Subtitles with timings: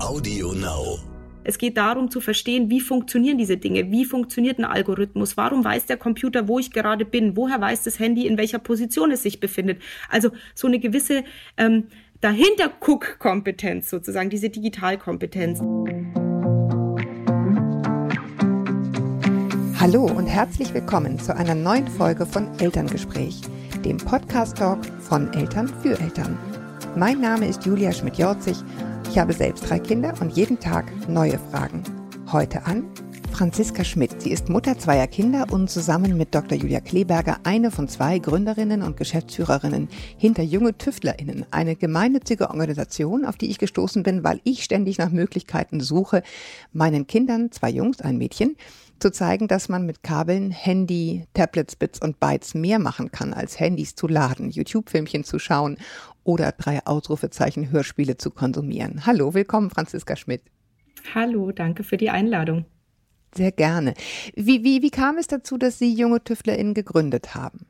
[0.00, 0.98] Audio Now.
[1.44, 5.86] Es geht darum zu verstehen, wie funktionieren diese Dinge, wie funktioniert ein Algorithmus, warum weiß
[5.86, 9.40] der Computer, wo ich gerade bin, woher weiß das Handy, in welcher Position es sich
[9.40, 9.80] befindet.
[10.08, 11.24] Also so eine gewisse
[11.56, 11.88] ähm,
[12.22, 15.60] Dahinter-Guck-Kompetenz sozusagen, diese Digitalkompetenz.
[19.78, 23.40] Hallo und herzlich willkommen zu einer neuen Folge von Elterngespräch,
[23.84, 26.38] dem Podcast-Talk von Eltern für Eltern.
[26.96, 28.56] Mein Name ist Julia Schmidt-Jorzig.
[29.10, 31.82] Ich habe selbst drei Kinder und jeden Tag neue Fragen.
[32.30, 32.84] Heute an
[33.32, 34.22] Franziska Schmidt.
[34.22, 36.56] Sie ist Mutter zweier Kinder und zusammen mit Dr.
[36.56, 43.36] Julia Kleberger eine von zwei Gründerinnen und Geschäftsführerinnen hinter Junge TüftlerInnen, eine gemeinnützige Organisation, auf
[43.36, 46.22] die ich gestoßen bin, weil ich ständig nach Möglichkeiten suche,
[46.72, 48.54] meinen Kindern, zwei Jungs, ein Mädchen,
[49.00, 53.58] zu zeigen, dass man mit Kabeln, Handy, Tablets, Bits und Bytes mehr machen kann, als
[53.58, 55.78] Handys zu laden, YouTube-Filmchen zu schauen
[56.24, 59.06] oder drei Ausrufezeichen Hörspiele zu konsumieren.
[59.06, 60.42] Hallo, willkommen, Franziska Schmidt.
[61.14, 62.66] Hallo, danke für die Einladung.
[63.34, 63.94] Sehr gerne.
[64.34, 67.66] Wie, wie, wie kam es dazu, dass Sie junge TüftlerInnen gegründet haben?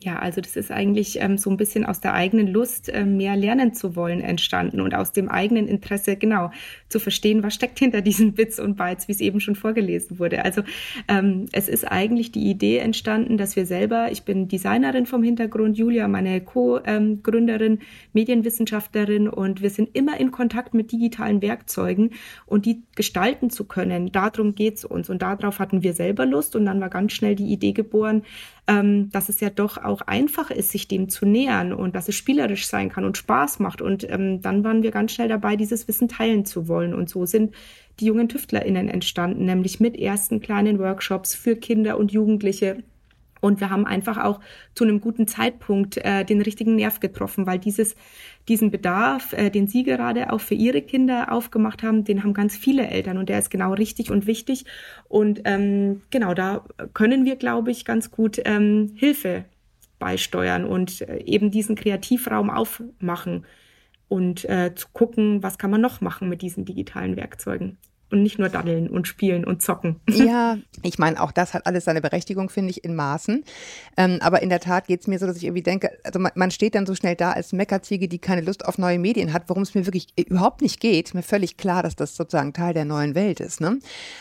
[0.00, 3.34] Ja, also das ist eigentlich ähm, so ein bisschen aus der eigenen Lust, äh, mehr
[3.34, 6.52] lernen zu wollen, entstanden und aus dem eigenen Interesse, genau,
[6.88, 10.44] zu verstehen, was steckt hinter diesen Bits und Bytes, wie es eben schon vorgelesen wurde.
[10.44, 10.62] Also
[11.08, 15.76] ähm, es ist eigentlich die Idee entstanden, dass wir selber, ich bin Designerin vom Hintergrund,
[15.76, 17.80] Julia, meine Co-Gründerin,
[18.12, 22.10] Medienwissenschaftlerin und wir sind immer in Kontakt mit digitalen Werkzeugen
[22.46, 24.12] und die gestalten zu können.
[24.12, 27.52] Darum geht's uns und darauf hatten wir selber Lust und dann war ganz schnell die
[27.52, 28.22] Idee geboren,
[28.68, 32.14] ähm, dass es ja doch auch einfach ist, sich dem zu nähern und dass es
[32.14, 33.82] spielerisch sein kann und Spaß macht.
[33.82, 36.94] Und ähm, dann waren wir ganz schnell dabei, dieses Wissen teilen zu wollen.
[36.94, 37.54] Und so sind
[38.00, 42.84] die jungen TüftlerInnen entstanden, nämlich mit ersten kleinen Workshops für Kinder und Jugendliche
[43.40, 44.40] und wir haben einfach auch
[44.74, 47.94] zu einem guten Zeitpunkt äh, den richtigen Nerv getroffen, weil dieses,
[48.48, 52.56] diesen Bedarf, äh, den Sie gerade auch für Ihre Kinder aufgemacht haben, den haben ganz
[52.56, 54.64] viele Eltern und der ist genau richtig und wichtig.
[55.08, 59.44] Und ähm, genau, da können wir, glaube ich, ganz gut ähm, Hilfe
[59.98, 63.46] beisteuern und äh, eben diesen Kreativraum aufmachen
[64.08, 67.78] und äh, zu gucken, was kann man noch machen mit diesen digitalen Werkzeugen
[68.10, 69.96] und nicht nur daddeln und spielen und zocken.
[70.18, 73.44] Ja, ich meine, auch das hat alles seine Berechtigung, finde ich, in Maßen.
[73.96, 76.32] Ähm, aber in der Tat geht es mir so, dass ich irgendwie denke, also man,
[76.34, 79.44] man steht dann so schnell da als Meckerziege, die keine Lust auf neue Medien hat,
[79.48, 81.14] worum es mir wirklich überhaupt nicht geht.
[81.14, 83.60] Mir völlig klar, dass das sozusagen Teil der neuen Welt ist.
[83.60, 83.78] Ne?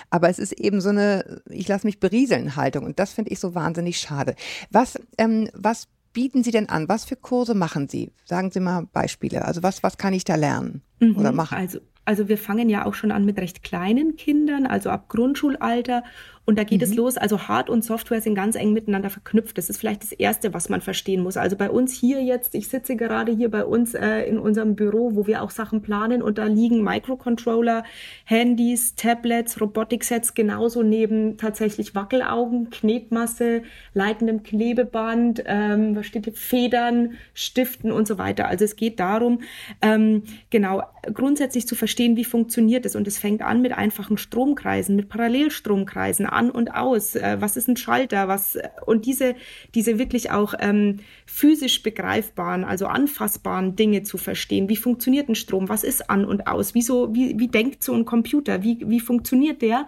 [0.10, 3.40] Aber es ist eben so eine, ich lasse mich berieseln Haltung und das finde ich
[3.40, 4.36] so wahnsinnig schade.
[4.70, 6.90] Was, ähm, was bieten Sie denn an?
[6.90, 8.12] Was für Kurse machen Sie?
[8.26, 9.46] Sagen Sie mal Beispiele.
[9.46, 11.58] Also was, was kann ich da lernen mhm, oder machen?
[11.58, 16.04] Also also wir fangen ja auch schon an mit recht kleinen Kindern, also ab Grundschulalter
[16.48, 16.86] und da geht mhm.
[16.86, 17.18] es los.
[17.18, 19.58] Also Hard und Software sind ganz eng miteinander verknüpft.
[19.58, 21.36] Das ist vielleicht das Erste, was man verstehen muss.
[21.36, 25.14] Also bei uns hier jetzt, ich sitze gerade hier bei uns äh, in unserem Büro,
[25.14, 27.84] wo wir auch Sachen planen und da liegen Microcontroller,
[28.24, 33.64] Handys, Tablets, Robotiksets genauso neben tatsächlich Wackelaugen, Knetmasse,
[33.94, 38.48] leitendem Klebeband, ähm, was steht hier, Federn, Stiften und so weiter.
[38.48, 39.42] Also es geht darum,
[39.82, 40.82] ähm, genau
[41.14, 42.96] grundsätzlich zu verstehen, wie funktioniert es.
[42.96, 47.68] Und es fängt an mit einfachen Stromkreisen, mit Parallelstromkreisen an und aus, äh, was ist
[47.68, 49.36] ein Schalter, was und diese,
[49.76, 54.70] diese wirklich auch ähm, physisch begreifbaren, also anfassbaren Dinge zu verstehen.
[54.70, 55.68] Wie funktioniert ein Strom?
[55.68, 56.76] Was ist an und aus?
[56.76, 58.64] Wieso, wie, wie denkt so ein Computer?
[58.64, 59.88] Wie, wie funktioniert der?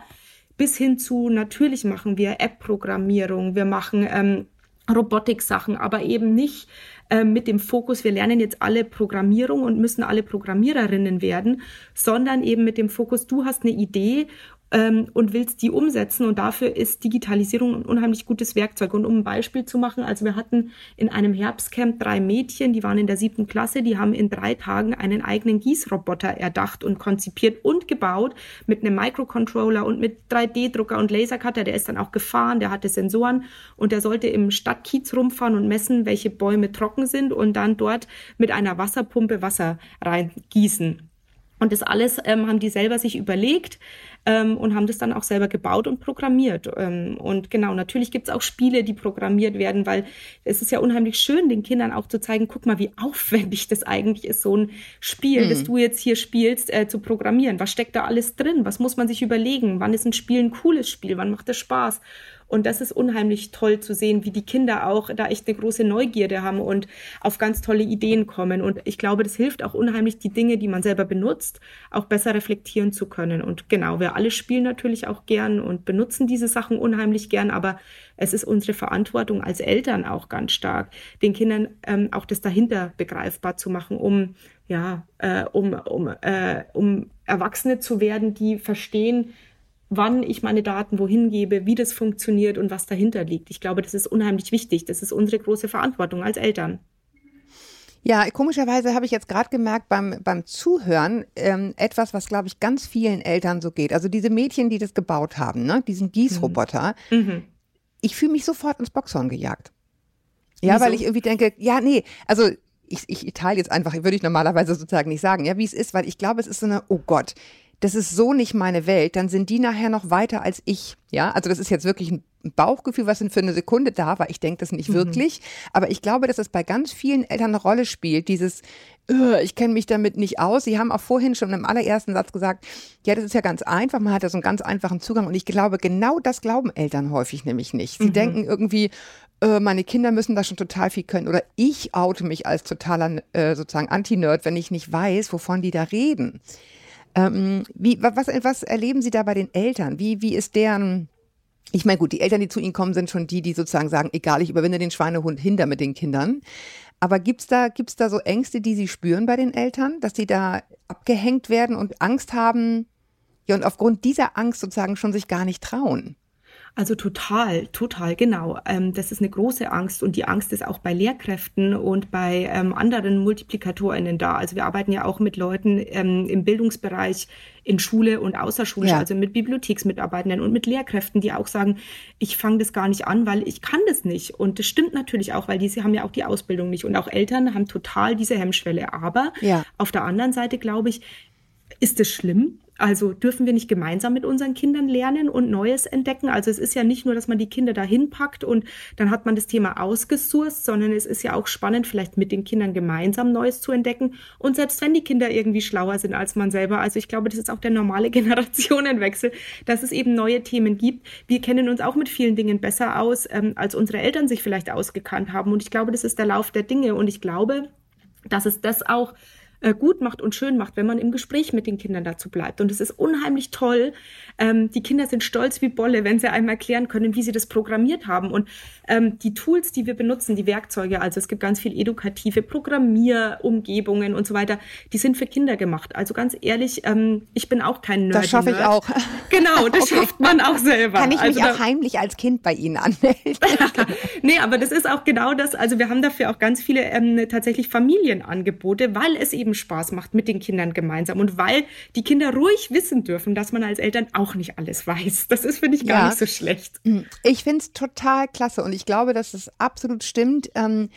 [0.58, 4.48] Bis hin zu, natürlich machen wir App-Programmierung, wir machen ähm,
[4.94, 6.68] Robotik-Sachen, aber eben nicht
[7.10, 11.62] äh, mit dem Fokus, wir lernen jetzt alle Programmierung und müssen alle Programmiererinnen werden,
[11.94, 14.28] sondern eben mit dem Fokus, du hast eine Idee
[14.72, 16.28] ähm, und willst die umsetzen.
[16.28, 18.94] Und dafür ist Digitalisierung ein unheimlich gutes Werkzeug.
[18.94, 22.84] Und um ein Beispiel zu machen, also wir hatten in einem Herbstcamp drei Mädchen, die
[22.84, 27.00] waren in der siebten Klasse, die haben in drei Tagen einen eigenen Gießroboter erdacht und
[27.00, 28.36] konzipiert und gebaut
[28.68, 31.64] mit einem Microcontroller und mit 3D-Drucker und Lasercutter.
[31.64, 35.68] Der ist dann auch gefahren, der hatte Sensoren und der sollte im Stadtkiez rumfahren und
[35.68, 38.08] messen, welche Bäume trocken sind und dann dort
[38.38, 41.10] mit einer Wasserpumpe Wasser reingießen.
[41.60, 43.80] Und das alles ähm, haben die selber sich überlegt
[44.30, 46.70] ähm, und haben das dann auch selber gebaut und programmiert.
[46.78, 50.06] Ähm, und genau, natürlich gibt's auch Spiele, die programmiert werden, weil
[50.44, 53.82] es ist ja unheimlich schön, den Kindern auch zu zeigen, guck mal, wie aufwendig das
[53.82, 55.50] eigentlich ist, so ein Spiel, mhm.
[55.50, 57.60] das du jetzt hier spielst, äh, zu programmieren.
[57.60, 58.66] Was steckt da alles drin?
[58.66, 59.80] Was muss man sich überlegen?
[59.80, 61.18] Wann ist ein Spiel ein cooles Spiel?
[61.18, 62.00] Wann macht es Spaß?
[62.50, 65.84] Und das ist unheimlich toll zu sehen, wie die Kinder auch da echt eine große
[65.84, 66.88] Neugierde haben und
[67.22, 68.62] auf ganz tolle Ideen kommen.
[68.62, 71.62] Und ich glaube, das hilft auch unheimlich, die Dinge, die man selber benutzt,
[71.92, 73.42] auch besser reflektieren zu können.
[73.42, 77.80] Und genau, wir alle spielen natürlich auch gern und benutzen diese Sachen unheimlich gern, aber
[78.18, 80.90] es ist unsere Verantwortung als Eltern auch ganz stark,
[81.22, 84.36] den Kindern ähm, auch das dahinter begreifbar zu machen, um
[84.68, 89.34] ja, äh, um, um, äh, um Erwachsene zu werden, die verstehen,
[89.90, 93.50] wann ich meine Daten wohin gebe, wie das funktioniert und was dahinter liegt.
[93.50, 94.86] Ich glaube, das ist unheimlich wichtig.
[94.86, 96.80] Das ist unsere große Verantwortung als Eltern.
[98.04, 102.60] Ja, komischerweise habe ich jetzt gerade gemerkt beim, beim Zuhören ähm, etwas, was, glaube ich,
[102.60, 103.92] ganz vielen Eltern so geht.
[103.92, 105.84] Also diese Mädchen, die das gebaut haben, ne?
[105.86, 106.96] diesen Gießroboter.
[107.10, 107.18] Mhm.
[107.18, 107.44] mhm.
[108.02, 109.74] Ich fühle mich sofort ins Boxhorn gejagt.
[110.62, 110.86] Ja, Wieso?
[110.86, 112.50] weil ich irgendwie denke, ja, nee, also
[112.88, 115.94] ich, ich teile jetzt einfach, würde ich normalerweise sozusagen nicht sagen, ja, wie es ist,
[115.94, 117.36] weil ich glaube, es ist so eine, oh Gott,
[117.80, 120.96] das ist so nicht meine Welt, dann sind die nachher noch weiter als ich.
[121.12, 122.24] Ja, also das ist jetzt wirklich ein
[122.56, 124.30] Bauchgefühl, was für eine Sekunde da war.
[124.30, 124.94] Ich denke das nicht mhm.
[124.96, 125.42] wirklich.
[125.74, 128.62] Aber ich glaube, dass es bei ganz vielen Eltern eine Rolle spielt, dieses,
[129.42, 130.66] ich kenne mich damit nicht aus.
[130.66, 132.66] Sie haben auch vorhin schon im allerersten Satz gesagt,
[133.06, 135.28] ja, das ist ja ganz einfach, man hat ja so einen ganz einfachen Zugang.
[135.28, 137.98] Und ich glaube, genau das glauben Eltern häufig nämlich nicht.
[137.98, 138.14] Sie mhm.
[138.14, 138.92] denken irgendwie,
[139.42, 141.28] äh, meine Kinder müssen da schon total viel können.
[141.28, 145.72] Oder ich oute mich als totaler äh, sozusagen Anti-Nerd, wenn ich nicht weiß, wovon die
[145.72, 146.42] da reden.
[147.16, 150.00] Ähm, wie, was, was erleben Sie da bei den Eltern?
[150.00, 151.10] Wie, wie ist deren,
[151.72, 154.10] ich meine, gut, die Eltern, die zu Ihnen kommen, sind schon die, die sozusagen sagen,
[154.14, 156.42] egal, ich überwinde den Schweinehund hinter mit den Kindern.
[157.00, 160.26] Aber gibt's da, gibt's da so Ängste, die Sie spüren bei den Eltern, dass sie
[160.26, 162.88] da abgehängt werden und Angst haben?
[163.48, 166.16] Ja, und aufgrund dieser Angst sozusagen schon sich gar nicht trauen.
[166.76, 168.60] Also total, total, genau.
[168.66, 172.50] Ähm, das ist eine große Angst und die Angst ist auch bei Lehrkräften und bei
[172.52, 174.36] ähm, anderen MultiplikatorInnen da.
[174.36, 177.28] Also wir arbeiten ja auch mit Leuten ähm, im Bildungsbereich
[177.64, 178.98] in Schule und außerschulisch, ja.
[178.98, 181.78] also mit Bibliotheksmitarbeitenden und mit Lehrkräften, die auch sagen,
[182.18, 184.32] ich fange das gar nicht an, weil ich kann das nicht.
[184.32, 186.86] Und das stimmt natürlich auch, weil diese haben ja auch die Ausbildung nicht.
[186.86, 188.94] Und auch Eltern haben total diese Hemmschwelle.
[188.94, 189.64] Aber ja.
[189.78, 191.02] auf der anderen Seite, glaube ich,
[191.80, 196.30] ist es schlimm, also dürfen wir nicht gemeinsam mit unseren Kindern lernen und Neues entdecken?
[196.30, 198.64] Also es ist ja nicht nur, dass man die Kinder dahin packt und
[198.96, 202.46] dann hat man das Thema ausgesourced, sondern es ist ja auch spannend, vielleicht mit den
[202.46, 204.16] Kindern gemeinsam Neues zu entdecken.
[204.38, 207.38] Und selbst wenn die Kinder irgendwie schlauer sind als man selber, also ich glaube, das
[207.38, 209.34] ist auch der normale Generationenwechsel,
[209.66, 211.06] dass es eben neue Themen gibt.
[211.28, 214.72] Wir kennen uns auch mit vielen Dingen besser aus, ähm, als unsere Eltern sich vielleicht
[214.72, 215.52] ausgekannt haben.
[215.52, 216.96] Und ich glaube, das ist der Lauf der Dinge.
[216.96, 217.68] Und ich glaube,
[218.30, 219.14] dass es das auch
[219.62, 222.62] äh, gut macht und schön macht, wenn man im Gespräch mit den Kindern dazu bleibt.
[222.62, 223.94] Und es ist unheimlich toll.
[224.38, 227.46] Ähm, die Kinder sind stolz wie Bolle, wenn sie einem erklären können, wie sie das
[227.46, 228.32] programmiert haben.
[228.32, 228.48] Und
[228.88, 234.16] ähm, die Tools, die wir benutzen, die Werkzeuge, also es gibt ganz viel edukative Programmierumgebungen
[234.16, 234.60] und so weiter,
[234.94, 235.96] die sind für Kinder gemacht.
[235.96, 238.24] Also ganz ehrlich, ähm, ich bin auch kein Nerd.
[238.24, 238.86] Das schaffe ich auch.
[239.30, 239.96] Genau, das okay.
[239.96, 241.00] schafft man auch selber.
[241.00, 243.38] Kann ich also mich auch heimlich als Kind bei Ihnen anmelden?
[244.22, 245.56] nee, aber das ist auch genau das.
[245.56, 249.92] Also wir haben dafür auch ganz viele ähm, tatsächlich Familienangebote, weil es eben eben Spaß
[249.92, 251.64] macht mit den Kindern gemeinsam und weil
[251.96, 255.28] die Kinder ruhig wissen dürfen, dass man als Eltern auch nicht alles weiß.
[255.28, 256.06] Das ist, finde ich, gar ja.
[256.08, 256.80] nicht so schlecht.
[256.84, 260.50] Mm, ich finde es total klasse und ich glaube, dass es absolut stimmt.
[260.56, 260.90] Ähm,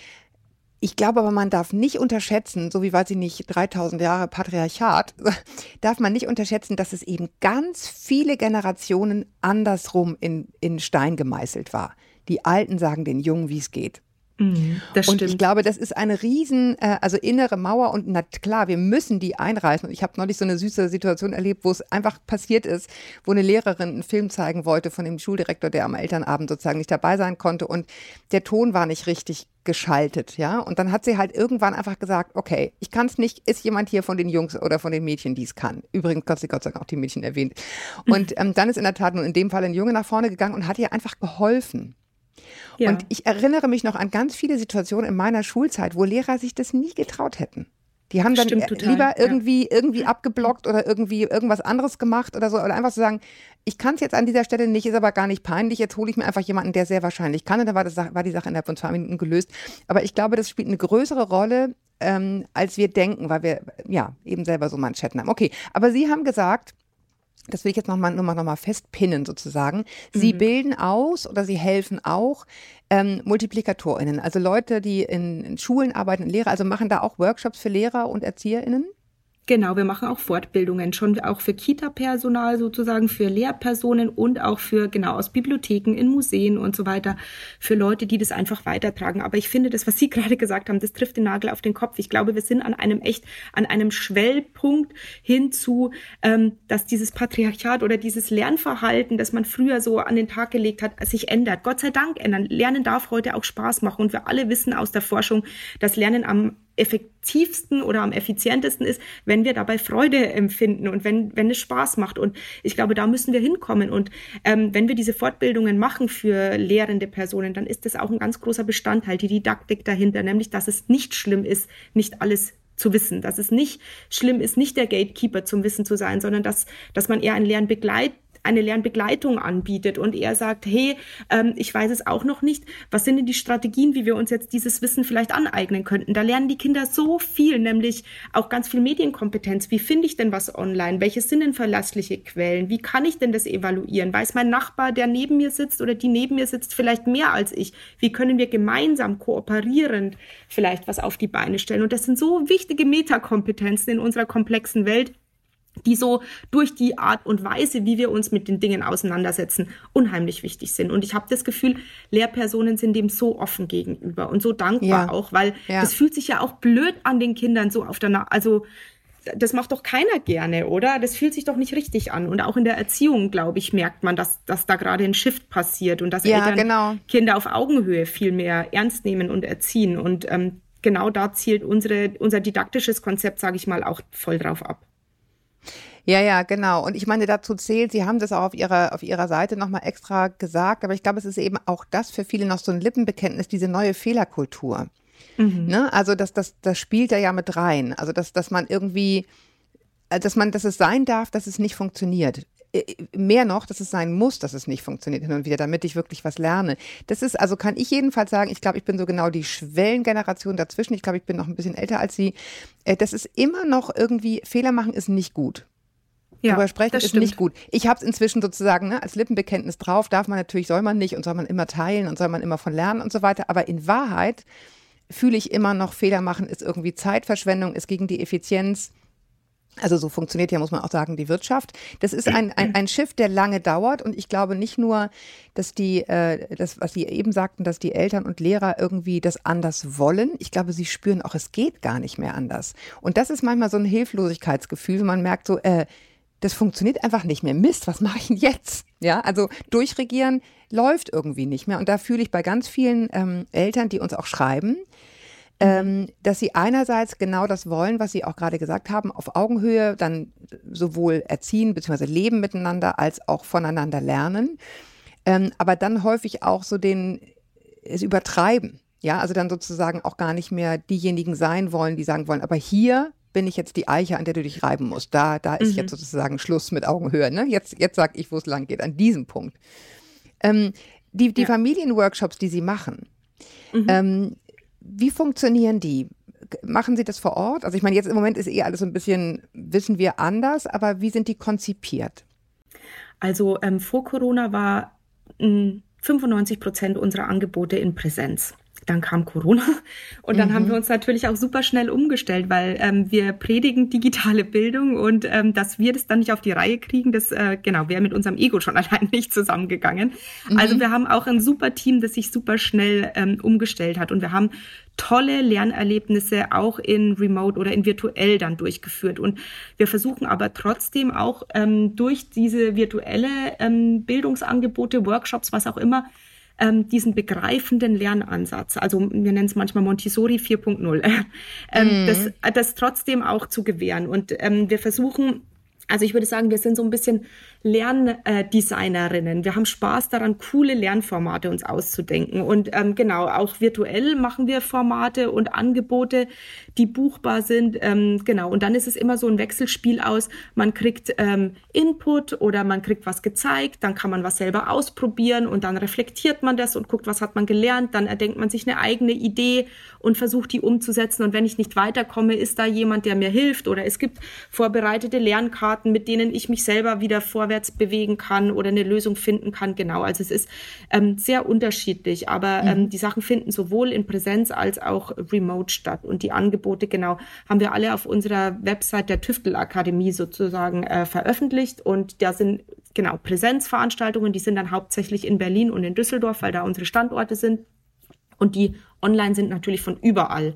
[0.80, 5.14] ich glaube aber, man darf nicht unterschätzen, so wie weiß ich nicht, 3000 Jahre Patriarchat,
[5.80, 11.72] darf man nicht unterschätzen, dass es eben ganz viele Generationen andersrum in, in Stein gemeißelt
[11.72, 11.94] war.
[12.28, 14.02] Die Alten sagen den Jungen, wie es geht.
[14.42, 18.22] Mhm, das und ich glaube, das ist eine riesen, äh, also innere Mauer und na
[18.22, 19.88] klar, wir müssen die einreißen.
[19.88, 22.88] Und ich habe neulich so eine süße Situation erlebt, wo es einfach passiert ist,
[23.24, 26.90] wo eine Lehrerin einen Film zeigen wollte von dem Schuldirektor, der am Elternabend sozusagen nicht
[26.90, 27.86] dabei sein konnte und
[28.32, 30.58] der Ton war nicht richtig geschaltet, ja.
[30.58, 33.88] Und dann hat sie halt irgendwann einfach gesagt, okay, ich kann es nicht, ist jemand
[33.88, 35.82] hier von den Jungs oder von den Mädchen, die es kann.
[35.92, 37.54] Übrigens, Gott sei Gott sei Dank auch die Mädchen erwähnt.
[38.06, 40.30] Und ähm, dann ist in der Tat nur in dem Fall ein Junge nach vorne
[40.30, 41.94] gegangen und hat ihr einfach geholfen.
[42.78, 42.90] Ja.
[42.90, 46.54] Und ich erinnere mich noch an ganz viele Situationen in meiner Schulzeit, wo Lehrer sich
[46.54, 47.66] das nie getraut hätten.
[48.12, 49.68] Die haben dann Stimmt, lieber irgendwie, ja.
[49.70, 52.58] irgendwie abgeblockt oder irgendwie irgendwas anderes gemacht oder so.
[52.58, 53.20] Oder einfach zu so sagen,
[53.64, 55.78] ich kann es jetzt an dieser Stelle nicht, ist aber gar nicht peinlich.
[55.78, 57.60] Jetzt hole ich mir einfach jemanden, der sehr wahrscheinlich kann.
[57.60, 59.50] Und dann war, das, war die Sache innerhalb von zwei Minuten gelöst.
[59.86, 64.14] Aber ich glaube, das spielt eine größere Rolle, ähm, als wir denken, weil wir ja
[64.24, 65.30] eben selber so Manschetten haben.
[65.30, 66.74] Okay, aber Sie haben gesagt,
[67.48, 69.84] das will ich jetzt nochmal noch mal, noch mal festpinnen sozusagen.
[70.12, 70.38] Sie mhm.
[70.38, 72.46] bilden aus oder sie helfen auch
[72.90, 77.58] ähm, MultiplikatorInnen, also Leute, die in, in Schulen arbeiten, Lehrer, also machen da auch Workshops
[77.58, 78.84] für Lehrer und ErzieherInnen?
[79.46, 84.86] Genau, wir machen auch Fortbildungen, schon auch für Kita-Personal sozusagen, für Lehrpersonen und auch für,
[84.86, 87.16] genau, aus Bibliotheken, in Museen und so weiter,
[87.58, 89.20] für Leute, die das einfach weitertragen.
[89.20, 91.74] Aber ich finde, das, was Sie gerade gesagt haben, das trifft den Nagel auf den
[91.74, 91.98] Kopf.
[91.98, 95.90] Ich glaube, wir sind an einem echt, an einem Schwellpunkt hinzu,
[96.22, 100.82] ähm, dass dieses Patriarchat oder dieses Lernverhalten, das man früher so an den Tag gelegt
[100.82, 101.64] hat, sich ändert.
[101.64, 102.44] Gott sei Dank ändern.
[102.44, 104.02] Lernen darf heute auch Spaß machen.
[104.02, 105.44] Und wir alle wissen aus der Forschung,
[105.80, 111.36] dass Lernen am effektivsten oder am effizientesten ist, wenn wir dabei Freude empfinden und wenn,
[111.36, 112.18] wenn es Spaß macht.
[112.18, 113.90] Und ich glaube, da müssen wir hinkommen.
[113.90, 114.10] Und
[114.44, 118.40] ähm, wenn wir diese Fortbildungen machen für lehrende Personen, dann ist das auch ein ganz
[118.40, 123.20] großer Bestandteil, die Didaktik dahinter, nämlich, dass es nicht schlimm ist, nicht alles zu wissen,
[123.20, 127.08] dass es nicht schlimm ist, nicht der Gatekeeper zum Wissen zu sein, sondern dass, dass
[127.08, 128.12] man eher ein Lernbegleit
[128.42, 130.96] eine Lernbegleitung anbietet und er sagt, hey,
[131.30, 134.30] ähm, ich weiß es auch noch nicht, was sind denn die Strategien, wie wir uns
[134.30, 136.14] jetzt dieses Wissen vielleicht aneignen könnten?
[136.14, 139.70] Da lernen die Kinder so viel, nämlich auch ganz viel Medienkompetenz.
[139.70, 141.00] Wie finde ich denn was online?
[141.00, 142.68] Welches sind denn verlässliche Quellen?
[142.68, 144.12] Wie kann ich denn das evaluieren?
[144.12, 147.52] Weiß mein Nachbar, der neben mir sitzt oder die neben mir sitzt, vielleicht mehr als
[147.52, 147.72] ich?
[147.98, 150.16] Wie können wir gemeinsam kooperierend
[150.48, 151.82] vielleicht was auf die Beine stellen?
[151.82, 155.12] Und das sind so wichtige Metakompetenzen in unserer komplexen Welt,
[155.86, 160.42] die so durch die Art und Weise, wie wir uns mit den Dingen auseinandersetzen, unheimlich
[160.42, 160.90] wichtig sind.
[160.90, 161.76] Und ich habe das Gefühl,
[162.10, 165.08] Lehrpersonen sind dem so offen gegenüber und so dankbar ja.
[165.08, 165.80] auch, weil ja.
[165.80, 168.64] das fühlt sich ja auch blöd an den Kindern so auf der, Na also
[169.36, 170.98] das macht doch keiner gerne, oder?
[170.98, 172.26] Das fühlt sich doch nicht richtig an.
[172.26, 175.48] Und auch in der Erziehung, glaube ich, merkt man, dass, dass da gerade ein Shift
[175.48, 176.96] passiert und dass ja, Eltern genau.
[177.08, 179.96] Kinder auf Augenhöhe viel mehr ernst nehmen und erziehen.
[179.96, 184.64] Und ähm, genau da zielt unsere, unser didaktisches Konzept, sage ich mal, auch voll drauf
[184.64, 184.84] ab.
[186.04, 186.84] Ja, ja, genau.
[186.84, 189.82] Und ich meine, dazu zählt, Sie haben das auch auf Ihrer, auf Ihrer Seite nochmal
[189.84, 192.80] extra gesagt, aber ich glaube, es ist eben auch das für viele noch so ein
[192.80, 194.88] Lippenbekenntnis, diese neue Fehlerkultur.
[195.36, 195.66] Mhm.
[195.66, 195.92] Ne?
[195.92, 197.92] Also das, das, das spielt da ja mit rein.
[197.92, 199.26] Also dass, dass man irgendwie,
[200.08, 203.64] äh, dass man, dass es sein darf, dass es nicht funktioniert äh, äh, mehr noch,
[203.64, 206.38] dass es sein muss, dass es nicht funktioniert hin und wieder, damit ich wirklich was
[206.38, 206.76] lerne.
[207.06, 210.56] Das ist, also kann ich jedenfalls sagen, ich glaube, ich bin so genau die Schwellengeneration
[210.56, 210.94] dazwischen.
[210.94, 212.34] Ich glaube, ich bin noch ein bisschen älter als Sie.
[212.98, 215.66] Das ist immer noch irgendwie, Fehler machen ist nicht gut.
[216.42, 217.22] Ja, Darüber sprechen ist stimmt.
[217.22, 217.52] nicht gut.
[217.70, 221.14] Ich habe es inzwischen sozusagen ne, als Lippenbekenntnis drauf, darf man natürlich, soll man nicht
[221.16, 223.44] und soll man immer teilen und soll man immer von lernen und so weiter.
[223.48, 224.44] Aber in Wahrheit
[225.08, 228.90] fühle ich immer noch, Fehler machen ist irgendwie Zeitverschwendung, ist gegen die Effizienz.
[229.80, 231.72] Also so funktioniert ja, muss man auch sagen, die Wirtschaft.
[232.00, 235.10] Das ist ein, ein, ein Schiff, der lange dauert und ich glaube nicht nur,
[235.54, 239.46] dass die, äh, das, was Sie eben sagten, dass die Eltern und Lehrer irgendwie das
[239.46, 240.32] anders wollen.
[240.40, 242.74] Ich glaube, sie spüren auch, es geht gar nicht mehr anders.
[243.00, 245.86] Und das ist manchmal so ein Hilflosigkeitsgefühl, man merkt so, äh,
[246.42, 247.54] das funktioniert einfach nicht mehr.
[247.54, 248.84] Mist, was mache ich denn jetzt?
[249.00, 251.78] Ja, also durchregieren läuft irgendwie nicht mehr.
[251.78, 254.76] Und da fühle ich bei ganz vielen ähm, Eltern, die uns auch schreiben,
[255.60, 259.96] ähm, dass sie einerseits genau das wollen, was Sie auch gerade gesagt haben, auf Augenhöhe
[259.96, 260.32] dann
[260.70, 262.06] sowohl erziehen bzw.
[262.06, 264.58] leben miteinander als auch voneinander lernen,
[265.24, 267.20] ähm, aber dann häufig auch so den
[267.84, 268.80] es übertreiben.
[269.00, 272.56] Ja, also dann sozusagen auch gar nicht mehr diejenigen sein wollen, die sagen wollen, aber
[272.56, 275.14] hier bin ich jetzt die Eiche, an der du dich reiben musst.
[275.14, 275.76] Da, da ist mhm.
[275.76, 277.30] jetzt sozusagen Schluss mit Augenhöhe.
[277.30, 277.46] Ne?
[277.48, 279.56] Jetzt, jetzt sag ich, wo es lang geht, an diesem Punkt.
[280.42, 280.72] Ähm,
[281.12, 281.46] die die ja.
[281.46, 283.08] Familienworkshops, die Sie machen,
[283.72, 283.86] mhm.
[283.88, 284.36] ähm,
[284.80, 286.08] wie funktionieren die?
[286.64, 287.64] Machen Sie das vor Ort?
[287.64, 290.66] Also ich meine, jetzt im Moment ist eh alles so ein bisschen, wissen wir anders,
[290.66, 292.24] aber wie sind die konzipiert?
[293.20, 294.98] Also ähm, vor Corona war
[295.38, 298.54] 95 Prozent unserer Angebote in Präsenz
[298.86, 299.62] dann kam Corona
[300.22, 300.54] und dann mhm.
[300.54, 305.24] haben wir uns natürlich auch super schnell umgestellt, weil ähm, wir predigen digitale Bildung und
[305.30, 308.12] ähm, dass wir das dann nicht auf die Reihe kriegen, das äh, genau wäre mit
[308.12, 310.12] unserem Ego schon allein nicht zusammengegangen.
[310.48, 310.58] Mhm.
[310.58, 314.20] Also wir haben auch ein super Team, das sich super schnell ähm, umgestellt hat und
[314.20, 314.50] wir haben
[314.96, 319.38] tolle Lernerlebnisse auch in Remote oder in virtuell dann durchgeführt und
[319.78, 326.06] wir versuchen aber trotzdem auch ähm, durch diese virtuelle ähm, Bildungsangebote, Workshops, was auch immer
[326.58, 331.02] ähm, diesen begreifenden Lernansatz, also wir nennen es manchmal Montessori 4.0,
[331.72, 332.06] ähm, mm.
[332.06, 334.06] das, das trotzdem auch zu gewähren.
[334.06, 335.42] Und ähm, wir versuchen
[335.88, 337.26] also ich würde sagen, wir sind so ein bisschen
[337.62, 339.44] Lerndesignerinnen.
[339.44, 342.42] Wir haben Spaß daran, coole Lernformate uns auszudenken.
[342.42, 346.26] Und ähm, genau, auch virtuell machen wir Formate und Angebote,
[346.78, 347.78] die buchbar sind.
[347.80, 350.28] Ähm, genau, und dann ist es immer so ein Wechselspiel aus.
[350.54, 355.46] Man kriegt ähm, Input oder man kriegt was gezeigt, dann kann man was selber ausprobieren
[355.46, 357.94] und dann reflektiert man das und guckt, was hat man gelernt.
[357.94, 359.68] Dann erdenkt man sich eine eigene Idee
[360.00, 361.22] und versucht, die umzusetzen.
[361.22, 364.18] Und wenn ich nicht weiterkomme, ist da jemand, der mir hilft oder es gibt
[364.50, 369.52] vorbereitete Lernkarten mit denen ich mich selber wieder vorwärts bewegen kann oder eine Lösung finden
[369.52, 369.74] kann.
[369.74, 370.48] Genau, also es ist
[370.90, 372.90] ähm, sehr unterschiedlich, aber ähm, mhm.
[372.90, 376.04] die Sachen finden sowohl in Präsenz als auch remote statt.
[376.04, 377.18] Und die Angebote, genau,
[377.48, 381.80] haben wir alle auf unserer Website der Tüftelakademie sozusagen äh, veröffentlicht.
[381.80, 386.52] Und da sind genau Präsenzveranstaltungen, die sind dann hauptsächlich in Berlin und in Düsseldorf, weil
[386.52, 387.60] da unsere Standorte sind.
[388.38, 390.54] Und die online sind natürlich von überall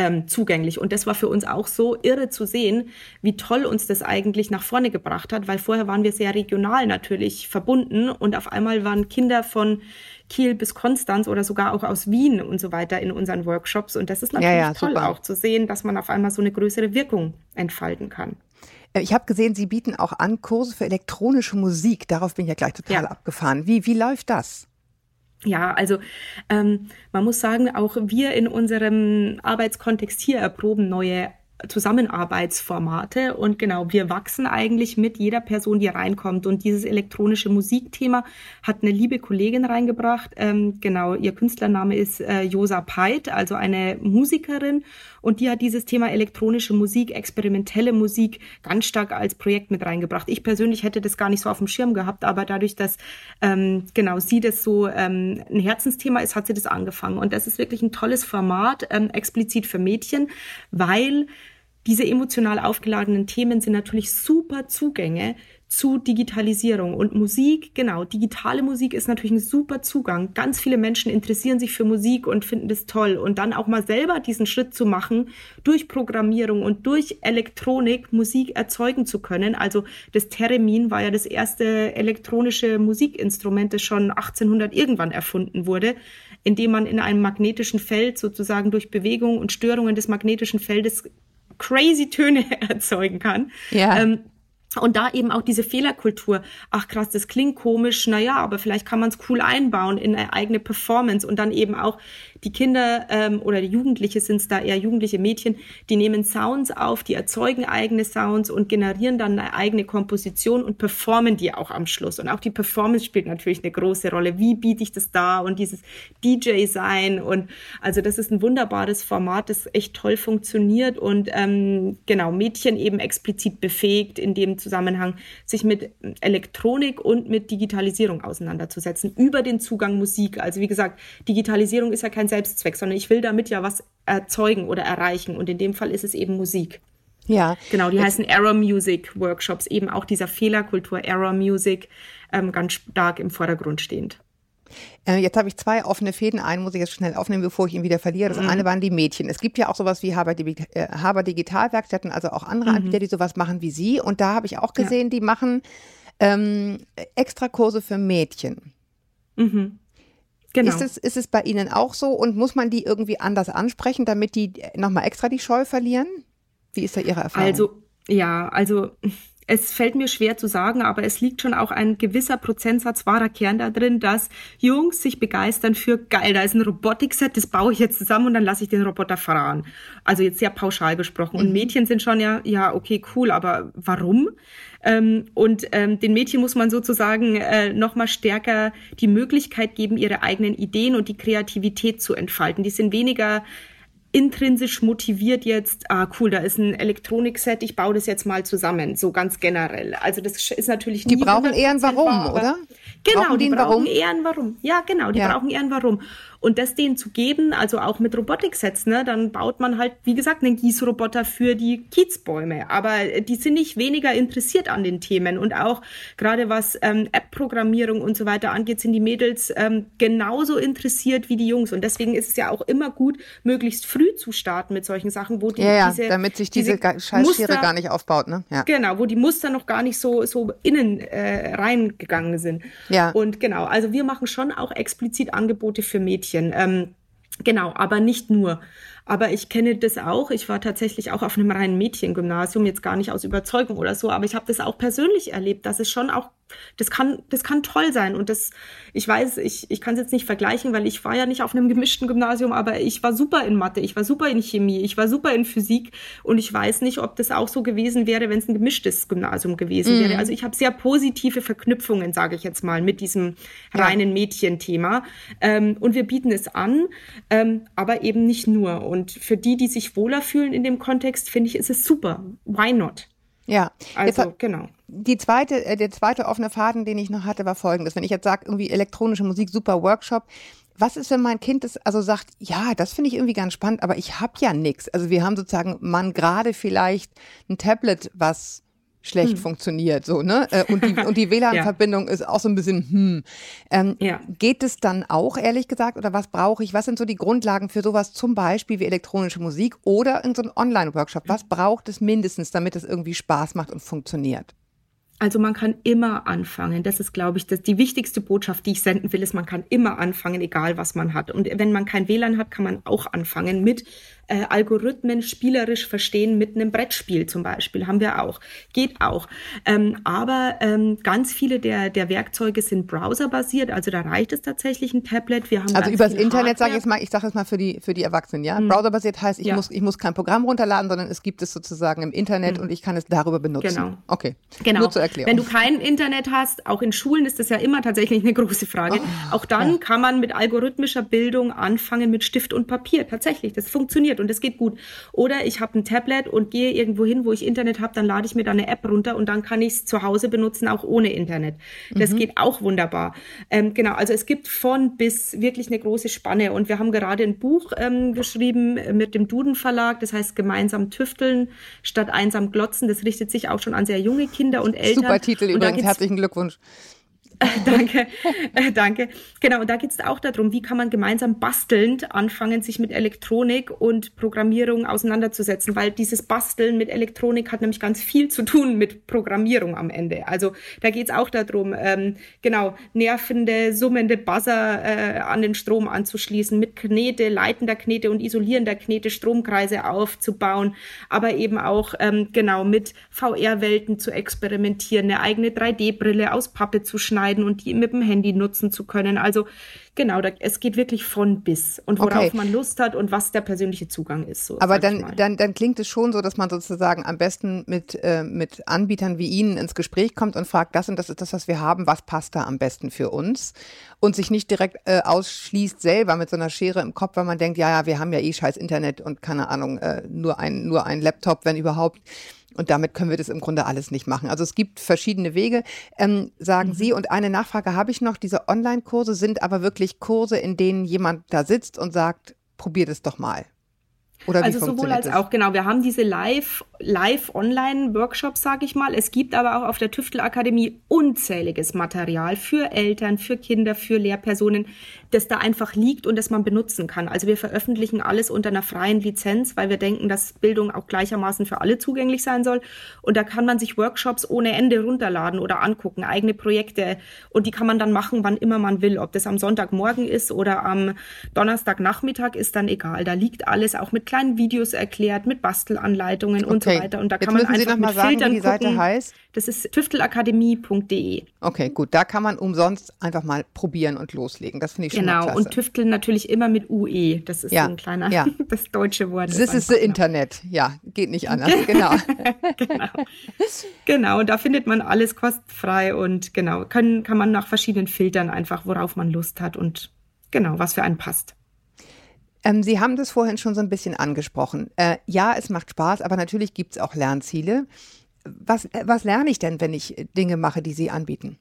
[0.00, 0.80] ähm, zugänglich.
[0.80, 2.88] Und das war für uns auch so irre zu sehen,
[3.20, 6.86] wie toll uns das eigentlich nach vorne gebracht hat, weil vorher waren wir sehr regional
[6.86, 9.82] natürlich verbunden und auf einmal waren Kinder von
[10.30, 13.94] Kiel bis Konstanz oder sogar auch aus Wien und so weiter in unseren Workshops.
[13.94, 15.10] Und das ist natürlich ja, ja, toll super.
[15.10, 18.36] auch zu sehen, dass man auf einmal so eine größere Wirkung entfalten kann.
[18.94, 22.08] Äh, ich habe gesehen, Sie bieten auch an Kurse für elektronische Musik.
[22.08, 23.10] Darauf bin ich ja gleich total ja.
[23.10, 23.66] abgefahren.
[23.66, 24.66] Wie, wie läuft das?
[25.44, 25.98] Ja, also
[26.50, 31.32] ähm, man muss sagen, auch wir in unserem Arbeitskontext hier erproben neue
[31.68, 38.24] Zusammenarbeitsformate und genau, wir wachsen eigentlich mit jeder Person, die reinkommt und dieses elektronische Musikthema
[38.62, 40.32] hat eine liebe Kollegin reingebracht.
[40.36, 44.84] Ähm, genau, ihr Künstlername ist äh, Josa Peit, also eine Musikerin
[45.20, 50.28] und die hat dieses Thema elektronische Musik, experimentelle Musik ganz stark als Projekt mit reingebracht.
[50.28, 52.96] Ich persönlich hätte das gar nicht so auf dem Schirm gehabt, aber dadurch, dass
[53.42, 57.46] ähm, genau sie das so ähm, ein Herzensthema ist, hat sie das angefangen und das
[57.46, 60.28] ist wirklich ein tolles Format, ähm, explizit für Mädchen,
[60.70, 61.26] weil
[61.86, 65.36] diese emotional aufgeladenen Themen sind natürlich super Zugänge
[65.70, 70.34] zu Digitalisierung und Musik, genau, digitale Musik ist natürlich ein super Zugang.
[70.34, 73.86] Ganz viele Menschen interessieren sich für Musik und finden das toll und dann auch mal
[73.86, 75.28] selber diesen Schritt zu machen,
[75.62, 79.54] durch Programmierung und durch Elektronik Musik erzeugen zu können.
[79.54, 85.94] Also das Theremin war ja das erste elektronische Musikinstrument, das schon 1800 irgendwann erfunden wurde,
[86.42, 91.04] indem man in einem magnetischen Feld sozusagen durch Bewegung und Störungen des magnetischen Feldes
[91.60, 93.52] crazy Töne erzeugen kann.
[93.70, 93.96] Ja.
[93.96, 94.24] Ähm,
[94.78, 96.42] und da eben auch diese Fehlerkultur.
[96.70, 100.32] Ach krass, das klingt komisch, naja, aber vielleicht kann man es cool einbauen in eine
[100.32, 101.98] eigene Performance und dann eben auch
[102.44, 105.56] die Kinder ähm, oder die Jugendliche sind es da eher jugendliche Mädchen,
[105.88, 110.78] die nehmen Sounds auf, die erzeugen eigene Sounds und generieren dann eine eigene Komposition und
[110.78, 112.20] performen die auch am Schluss.
[112.20, 114.38] Und auch die Performance spielt natürlich eine große Rolle.
[114.38, 115.80] Wie biete ich das da und dieses
[116.24, 117.50] DJ-Sein und
[117.80, 123.00] also das ist ein wunderbares Format, das echt toll funktioniert und ähm, genau Mädchen eben
[123.00, 125.14] explizit befähigt in dem Zusammenhang,
[125.44, 125.90] sich mit
[126.20, 130.40] Elektronik und mit Digitalisierung auseinanderzusetzen über den Zugang Musik.
[130.40, 134.68] Also wie gesagt, Digitalisierung ist ja kein Selbstzweck, sondern ich will damit ja was erzeugen
[134.68, 135.36] oder erreichen.
[135.36, 136.80] Und in dem Fall ist es eben Musik.
[137.26, 137.56] Ja.
[137.70, 141.88] Genau, die Jetzt, heißen Error Music Workshops, eben auch dieser Fehlerkultur Error Music
[142.32, 144.18] ähm, ganz stark im Vordergrund stehend.
[145.06, 146.40] Äh, jetzt habe ich zwei offene Fäden.
[146.40, 148.28] Einen muss ich jetzt schnell aufnehmen, bevor ich ihn wieder verliere.
[148.28, 148.48] Das mhm.
[148.48, 149.28] eine waren die Mädchen.
[149.28, 152.76] Es gibt ja auch sowas wie Haber, äh, Haber Digitalwerkstätten, also auch andere mhm.
[152.76, 154.00] Anbieter, die sowas machen wie Sie.
[154.00, 155.10] Und da habe ich auch gesehen, ja.
[155.10, 155.62] die machen
[156.18, 156.78] ähm,
[157.14, 158.72] extra Kurse für Mädchen.
[159.36, 159.78] Mhm.
[160.52, 160.68] Genau.
[160.68, 164.04] Ist es, ist es bei Ihnen auch so und muss man die irgendwie anders ansprechen,
[164.04, 166.08] damit die nochmal extra die Scheu verlieren?
[166.72, 167.46] Wie ist da Ihre Erfahrung?
[167.46, 168.90] Also, ja, also
[169.50, 173.28] es fällt mir schwer zu sagen, aber es liegt schon auch ein gewisser Prozentsatz wahrer
[173.28, 177.72] Kern da drin, dass Jungs sich begeistern für geil, da ist ein Robotikset, das baue
[177.72, 179.66] ich jetzt zusammen und dann lasse ich den Roboter fahren.
[180.04, 181.36] Also jetzt sehr pauschal gesprochen.
[181.36, 181.52] Und mhm.
[181.52, 184.30] Mädchen sind schon ja, ja, okay, cool, aber warum?
[184.84, 190.22] Ähm, und ähm, den Mädchen muss man sozusagen äh, nochmal stärker die Möglichkeit geben, ihre
[190.22, 192.62] eigenen Ideen und die Kreativität zu entfalten.
[192.62, 193.42] Die sind weniger
[194.12, 198.96] intrinsisch motiviert jetzt, ah cool, da ist ein Elektronikset, ich baue das jetzt mal zusammen,
[198.96, 199.94] so ganz generell.
[199.94, 202.56] Also das ist natürlich Die brauchen eher ein Warum, oder?
[203.04, 203.86] Genau, brauchen die, die brauchen Warum?
[203.86, 204.56] eher ein Warum.
[204.62, 205.32] Ja, genau, die ja.
[205.32, 206.00] brauchen eher ein Warum.
[206.40, 210.14] Und das denen zu geben, also auch mit Robotik-Sets, ne, dann baut man halt, wie
[210.14, 212.70] gesagt, einen Gießroboter für die Kiezbäume.
[212.70, 215.36] Aber die sind nicht weniger interessiert an den Themen.
[215.36, 215.82] Und auch
[216.16, 221.36] gerade was ähm, App-Programmierung und so weiter angeht, sind die Mädels ähm, genauso interessiert wie
[221.36, 221.74] die Jungs.
[221.74, 225.42] Und deswegen ist es ja auch immer gut, möglichst früh zu starten mit solchen Sachen,
[225.42, 228.44] wo die ja, ja, diese, damit sich diese, diese Scheißschere gar nicht aufbaut, ne?
[228.50, 228.62] Ja.
[228.62, 232.62] Genau, wo die Muster noch gar nicht so so innen äh, reingegangen sind.
[232.88, 233.10] Ja.
[233.10, 236.52] Und genau, also wir machen schon auch explizit Angebote für Mädchen.
[236.54, 236.94] Ähm,
[237.44, 238.60] Genau, aber nicht nur.
[239.06, 240.30] Aber ich kenne das auch.
[240.30, 244.10] Ich war tatsächlich auch auf einem reinen Mädchengymnasium, jetzt gar nicht aus Überzeugung oder so,
[244.10, 246.30] aber ich habe das auch persönlich erlebt, dass es schon auch,
[246.76, 248.14] das kann, das kann toll sein.
[248.16, 248.50] Und das,
[248.92, 251.54] ich weiß, ich, ich kann es jetzt nicht vergleichen, weil ich war ja nicht auf
[251.54, 254.96] einem gemischten Gymnasium, aber ich war super in Mathe, ich war super in Chemie, ich
[254.96, 258.38] war super in Physik und ich weiß nicht, ob das auch so gewesen wäre, wenn
[258.38, 260.00] es ein gemischtes Gymnasium gewesen mhm.
[260.00, 260.18] wäre.
[260.18, 263.34] Also ich habe sehr positive Verknüpfungen, sage ich jetzt mal, mit diesem
[263.74, 265.04] reinen Mädchenthema.
[265.40, 266.86] Ähm, und wir bieten es an,
[267.28, 268.86] ähm, aber eben nicht nur.
[268.86, 272.24] Und für die, die sich wohler fühlen in dem Kontext, finde ich, ist es super.
[272.44, 273.09] Why not?
[273.50, 274.68] Ja, also hat, genau.
[274.86, 277.96] Die zweite, äh, der zweite offene Faden, den ich noch hatte, war folgendes.
[277.96, 280.24] Wenn ich jetzt sage, irgendwie elektronische Musik, super Workshop,
[280.78, 283.82] was ist, wenn mein Kind das also sagt, ja, das finde ich irgendwie ganz spannend,
[283.82, 284.88] aber ich habe ja nichts.
[284.88, 287.12] Also wir haben sozusagen man gerade vielleicht
[287.48, 288.62] ein Tablet, was
[289.02, 289.38] schlecht hm.
[289.38, 290.46] funktioniert, so, ne?
[290.50, 292.12] Äh, und die, und die WLAN-Verbindung ja.
[292.12, 293.22] ist auch so ein bisschen, hm.
[293.70, 294.20] Ähm, ja.
[294.38, 296.74] Geht es dann auch, ehrlich gesagt, oder was brauche ich?
[296.74, 300.42] Was sind so die Grundlagen für sowas, zum Beispiel wie elektronische Musik oder in so
[300.42, 301.24] einem Online-Workshop?
[301.26, 304.54] Was braucht es mindestens, damit es irgendwie Spaß macht und funktioniert?
[305.22, 306.82] Also man kann immer anfangen.
[306.82, 309.64] Das ist, glaube ich, das, die wichtigste Botschaft, die ich senden will, ist, man kann
[309.68, 311.30] immer anfangen, egal was man hat.
[311.30, 313.84] Und wenn man kein WLAN hat, kann man auch anfangen mit
[314.30, 317.86] äh, Algorithmen spielerisch verstehen mit einem Brettspiel zum Beispiel.
[317.86, 318.40] Haben wir auch.
[318.72, 319.28] Geht auch.
[319.66, 324.94] Ähm, aber ähm, ganz viele der, der Werkzeuge sind browserbasiert, also da reicht es tatsächlich
[324.94, 325.50] ein Tablet.
[325.50, 327.80] Wir haben also übers Internet sage ich jetzt mal, ich sage es mal für die,
[327.82, 328.58] für die Erwachsenen, ja.
[328.58, 328.68] Hm.
[328.68, 329.56] Browserbasiert heißt, ich, ja.
[329.56, 332.64] muss, ich muss kein Programm runterladen, sondern es gibt es sozusagen im Internet hm.
[332.64, 333.74] und ich kann es darüber benutzen.
[333.74, 333.98] Genau.
[334.06, 334.36] Okay.
[334.62, 334.80] Genau.
[334.80, 335.28] Nur zur Erklärung.
[335.28, 338.66] Wenn du kein Internet hast, auch in Schulen ist das ja immer tatsächlich eine große
[338.66, 339.00] Frage.
[339.00, 339.78] Oh, auch dann ja.
[339.78, 343.08] kann man mit algorithmischer Bildung anfangen mit Stift und Papier.
[343.08, 344.78] Tatsächlich, das funktioniert und es geht gut.
[345.12, 348.26] Oder ich habe ein Tablet und gehe irgendwo hin, wo ich Internet habe, dann lade
[348.26, 350.84] ich mir da eine App runter und dann kann ich es zu Hause benutzen, auch
[350.84, 351.56] ohne Internet.
[351.90, 352.16] Das mhm.
[352.16, 353.14] geht auch wunderbar.
[353.50, 356.52] Ähm, genau, also es gibt von bis wirklich eine große Spanne.
[356.52, 360.90] Und wir haben gerade ein Buch ähm, geschrieben mit dem Duden Verlag, das heißt gemeinsam
[360.90, 361.48] tüfteln
[361.82, 362.88] statt einsam glotzen.
[362.88, 365.04] Das richtet sich auch schon an sehr junge Kinder und Eltern.
[365.04, 366.58] Super Titel übrigens, herzlichen Glückwunsch.
[367.64, 368.06] danke,
[368.54, 369.08] äh, danke.
[369.40, 372.92] Genau, und da geht es auch darum, wie kann man gemeinsam bastelnd anfangen, sich mit
[372.92, 378.76] Elektronik und Programmierung auseinanderzusetzen, weil dieses Basteln mit Elektronik hat nämlich ganz viel zu tun
[378.76, 380.28] mit Programmierung am Ende.
[380.28, 385.88] Also da geht es auch darum, ähm, genau, nervende, summende Buzzer äh, an den Strom
[385.88, 390.74] anzuschließen, mit Knete, leitender Knete und isolierender Knete Stromkreise aufzubauen,
[391.08, 396.98] aber eben auch ähm, genau mit VR-Welten zu experimentieren, eine eigene 3D-Brille aus Pappe zu
[396.98, 399.18] schneiden schneiden und die mit dem Handy nutzen zu können.
[399.18, 399.46] Also
[399.94, 402.36] genau, da, es geht wirklich von bis und worauf okay.
[402.36, 404.46] man Lust hat und was der persönliche Zugang ist.
[404.46, 407.98] So, Aber dann, dann, dann klingt es schon so, dass man sozusagen am besten mit,
[408.02, 411.32] äh, mit Anbietern wie Ihnen ins Gespräch kommt und fragt, das und das ist das,
[411.32, 413.52] was wir haben, was passt da am besten für uns?
[414.00, 417.38] Und sich nicht direkt äh, ausschließt selber mit so einer Schere im Kopf, weil man
[417.38, 420.66] denkt, ja, ja, wir haben ja eh scheiß Internet und keine Ahnung, äh, nur ein,
[420.66, 422.00] nur ein Laptop, wenn überhaupt.
[422.60, 424.28] Und damit können wir das im Grunde alles nicht machen.
[424.28, 425.62] Also es gibt verschiedene Wege,
[425.96, 426.74] ähm, sagen mhm.
[426.74, 426.92] Sie.
[426.92, 428.18] Und eine Nachfrage habe ich noch.
[428.18, 433.00] Diese Online-Kurse sind aber wirklich Kurse, in denen jemand da sitzt und sagt, probiert es
[433.00, 433.46] doch mal.
[434.26, 435.14] Oder also sowohl als das?
[435.14, 435.54] auch, genau.
[435.54, 438.94] Wir haben diese Live, Live-Online-Workshops, sage ich mal.
[438.94, 444.66] Es gibt aber auch auf der Tüftelakademie unzähliges Material für Eltern, für Kinder, für Lehrpersonen,
[445.10, 447.08] das da einfach liegt und das man benutzen kann.
[447.08, 451.46] Also wir veröffentlichen alles unter einer freien Lizenz, weil wir denken, dass Bildung auch gleichermaßen
[451.46, 452.60] für alle zugänglich sein soll.
[453.02, 456.96] Und da kann man sich Workshops ohne Ende runterladen oder angucken, eigene Projekte.
[457.28, 458.98] Und die kann man dann machen, wann immer man will.
[458.98, 460.94] Ob das am Sonntagmorgen ist oder am
[461.34, 463.04] Donnerstagnachmittag, ist dann egal.
[463.04, 466.52] Da liegt alles auch mit kleinen Videos erklärt, mit Bastelanleitungen okay.
[466.52, 467.00] und so weiter.
[467.00, 468.78] Und da Jetzt kann man einfach mal sagen, Filtern wie die Seite gucken.
[468.78, 469.14] heißt.
[469.32, 471.24] Das ist tüftelakademie.de.
[471.40, 471.88] Okay, gut.
[471.92, 474.60] Da kann man umsonst einfach mal probieren und loslegen.
[474.60, 477.20] Das finde ich schon Genau, und tüfteln natürlich immer mit UE.
[477.20, 477.64] Das ist ja.
[477.64, 478.26] so ein kleiner, ja.
[478.48, 479.30] das deutsche Wort.
[479.30, 480.42] Das ist das Internet.
[480.50, 481.52] Ja, geht nicht anders.
[481.66, 481.90] Genau.
[482.56, 482.88] genau.
[483.84, 488.30] Genau, und da findet man alles kostenfrei und genau, kann, kann man nach verschiedenen Filtern
[488.30, 489.90] einfach, worauf man Lust hat und
[490.30, 491.34] genau, was für einen passt.
[492.44, 494.70] Ähm, Sie haben das vorhin schon so ein bisschen angesprochen.
[494.76, 497.66] Äh, ja, es macht Spaß, aber natürlich gibt es auch Lernziele.
[498.24, 501.38] Was, äh, was lerne ich denn, wenn ich Dinge mache, die Sie anbieten?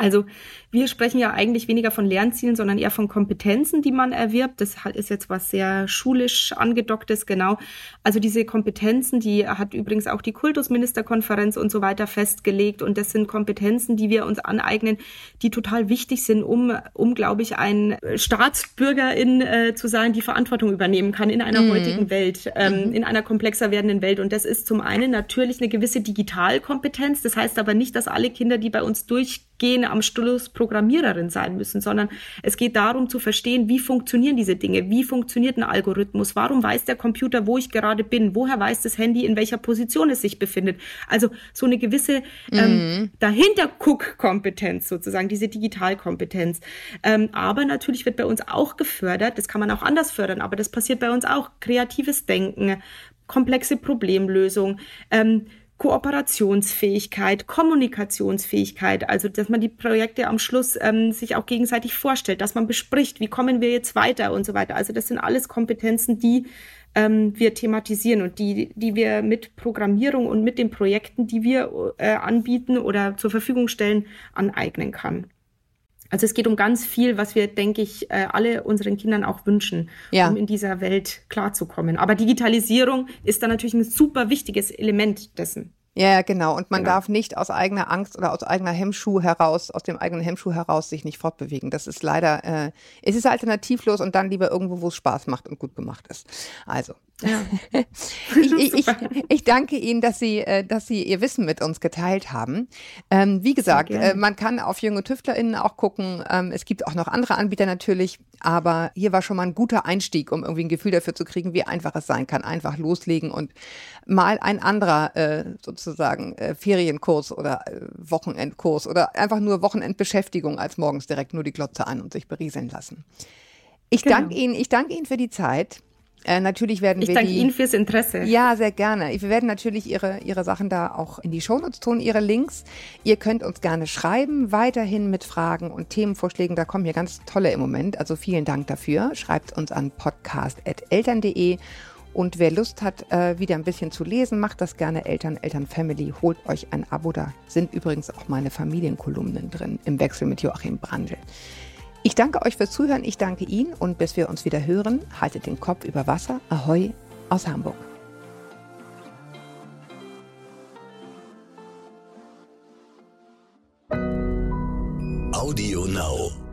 [0.00, 0.24] Also
[0.70, 4.60] wir sprechen ja eigentlich weniger von Lernzielen, sondern eher von Kompetenzen, die man erwirbt.
[4.60, 7.58] Das ist jetzt was sehr schulisch angedocktes, genau.
[8.02, 12.80] Also diese Kompetenzen, die hat übrigens auch die Kultusministerkonferenz und so weiter festgelegt.
[12.80, 14.96] Und das sind Kompetenzen, die wir uns aneignen,
[15.42, 20.72] die total wichtig sind, um, um glaube ich, ein Staatsbürgerin äh, zu sein, die Verantwortung
[20.72, 21.72] übernehmen kann in einer mhm.
[21.72, 22.94] heutigen Welt, ähm, mhm.
[22.94, 24.18] in einer komplexer werdenden Welt.
[24.18, 27.20] Und das ist zum einen natürlich eine gewisse Digitalkompetenz.
[27.20, 29.04] Das heißt aber nicht, dass alle Kinder, die bei uns
[29.60, 32.08] durchgehen, am Schluss Programmiererin sein müssen, sondern
[32.42, 36.84] es geht darum zu verstehen, wie funktionieren diese Dinge, wie funktioniert ein Algorithmus, warum weiß
[36.84, 40.38] der Computer, wo ich gerade bin, woher weiß das Handy, in welcher Position es sich
[40.38, 40.80] befindet.
[41.08, 43.10] Also so eine gewisse ähm, mhm.
[43.18, 46.60] Dahinter-Guck-Kompetenz sozusagen, diese Digitalkompetenz.
[47.02, 50.56] Ähm, aber natürlich wird bei uns auch gefördert, das kann man auch anders fördern, aber
[50.56, 52.82] das passiert bei uns auch, kreatives Denken,
[53.26, 55.46] komplexe Problemlösung, ähm,
[55.80, 62.54] Kooperationsfähigkeit, Kommunikationsfähigkeit, also dass man die Projekte am Schluss ähm, sich auch gegenseitig vorstellt, dass
[62.54, 64.76] man bespricht, wie kommen wir jetzt weiter und so weiter.
[64.76, 66.44] Also das sind alles Kompetenzen, die
[66.94, 71.94] ähm, wir thematisieren und die, die wir mit Programmierung und mit den Projekten, die wir
[71.96, 75.30] äh, anbieten oder zur Verfügung stellen, aneignen kann.
[76.10, 79.46] Also es geht um ganz viel, was wir, denke ich, äh, alle unseren Kindern auch
[79.46, 80.28] wünschen, ja.
[80.28, 81.96] um in dieser Welt klarzukommen.
[81.96, 85.72] Aber Digitalisierung ist da natürlich ein super wichtiges Element dessen.
[85.94, 86.56] Ja, genau.
[86.56, 86.94] Und man genau.
[86.94, 90.88] darf nicht aus eigener Angst oder aus eigener Hemmschuh heraus, aus dem eigenen Hemmschuh heraus
[90.88, 91.70] sich nicht fortbewegen.
[91.70, 92.70] Das ist leider, äh,
[93.02, 96.28] es ist alternativlos und dann lieber irgendwo, wo es Spaß macht und gut gemacht ist.
[96.64, 97.40] Also, ja.
[98.40, 98.86] ich, ich, ich,
[99.28, 102.68] ich, danke Ihnen, dass Sie, äh, dass Sie Ihr Wissen mit uns geteilt haben.
[103.10, 106.24] Ähm, wie gesagt, äh, man kann auf junge TüftlerInnen auch gucken.
[106.28, 109.86] Ähm, es gibt auch noch andere Anbieter natürlich, aber hier war schon mal ein guter
[109.86, 112.42] Einstieg, um irgendwie ein Gefühl dafür zu kriegen, wie einfach es sein kann.
[112.42, 113.52] Einfach loslegen und
[114.06, 120.78] mal ein anderer äh, sozusagen äh, Ferienkurs oder äh, Wochenendkurs oder einfach nur Wochenendbeschäftigung als
[120.78, 123.04] morgens direkt nur die Glotze an und sich berieseln lassen.
[123.90, 124.16] Ich genau.
[124.16, 125.82] danke Ihnen, ich danke Ihnen für die Zeit.
[126.24, 127.12] Äh, natürlich werden ich wir.
[127.12, 128.22] Ich danke die, Ihnen fürs Interesse.
[128.22, 129.10] Ja, sehr gerne.
[129.10, 132.64] Wir werden natürlich Ihre, Ihre Sachen da auch in die Shownotes tun, Ihre Links.
[133.04, 136.56] Ihr könnt uns gerne schreiben, weiterhin mit Fragen und Themenvorschlägen.
[136.56, 137.98] Da kommen hier ganz tolle im Moment.
[137.98, 139.12] Also vielen Dank dafür.
[139.14, 141.58] Schreibt uns an podcast.eltern.de.
[142.12, 145.66] Und wer Lust hat, äh, wieder ein bisschen zu lesen, macht das gerne Eltern, Eltern
[145.66, 146.12] Family.
[146.20, 147.12] Holt euch ein Abo.
[147.12, 151.16] Da sind übrigens auch meine Familienkolumnen drin im Wechsel mit Joachim Brandl.
[152.02, 155.46] Ich danke euch fürs Zuhören, ich danke Ihnen und bis wir uns wieder hören, haltet
[155.46, 156.40] den Kopf über Wasser.
[156.48, 156.92] Ahoi
[157.28, 157.76] aus Hamburg.
[165.32, 166.49] Audio Now.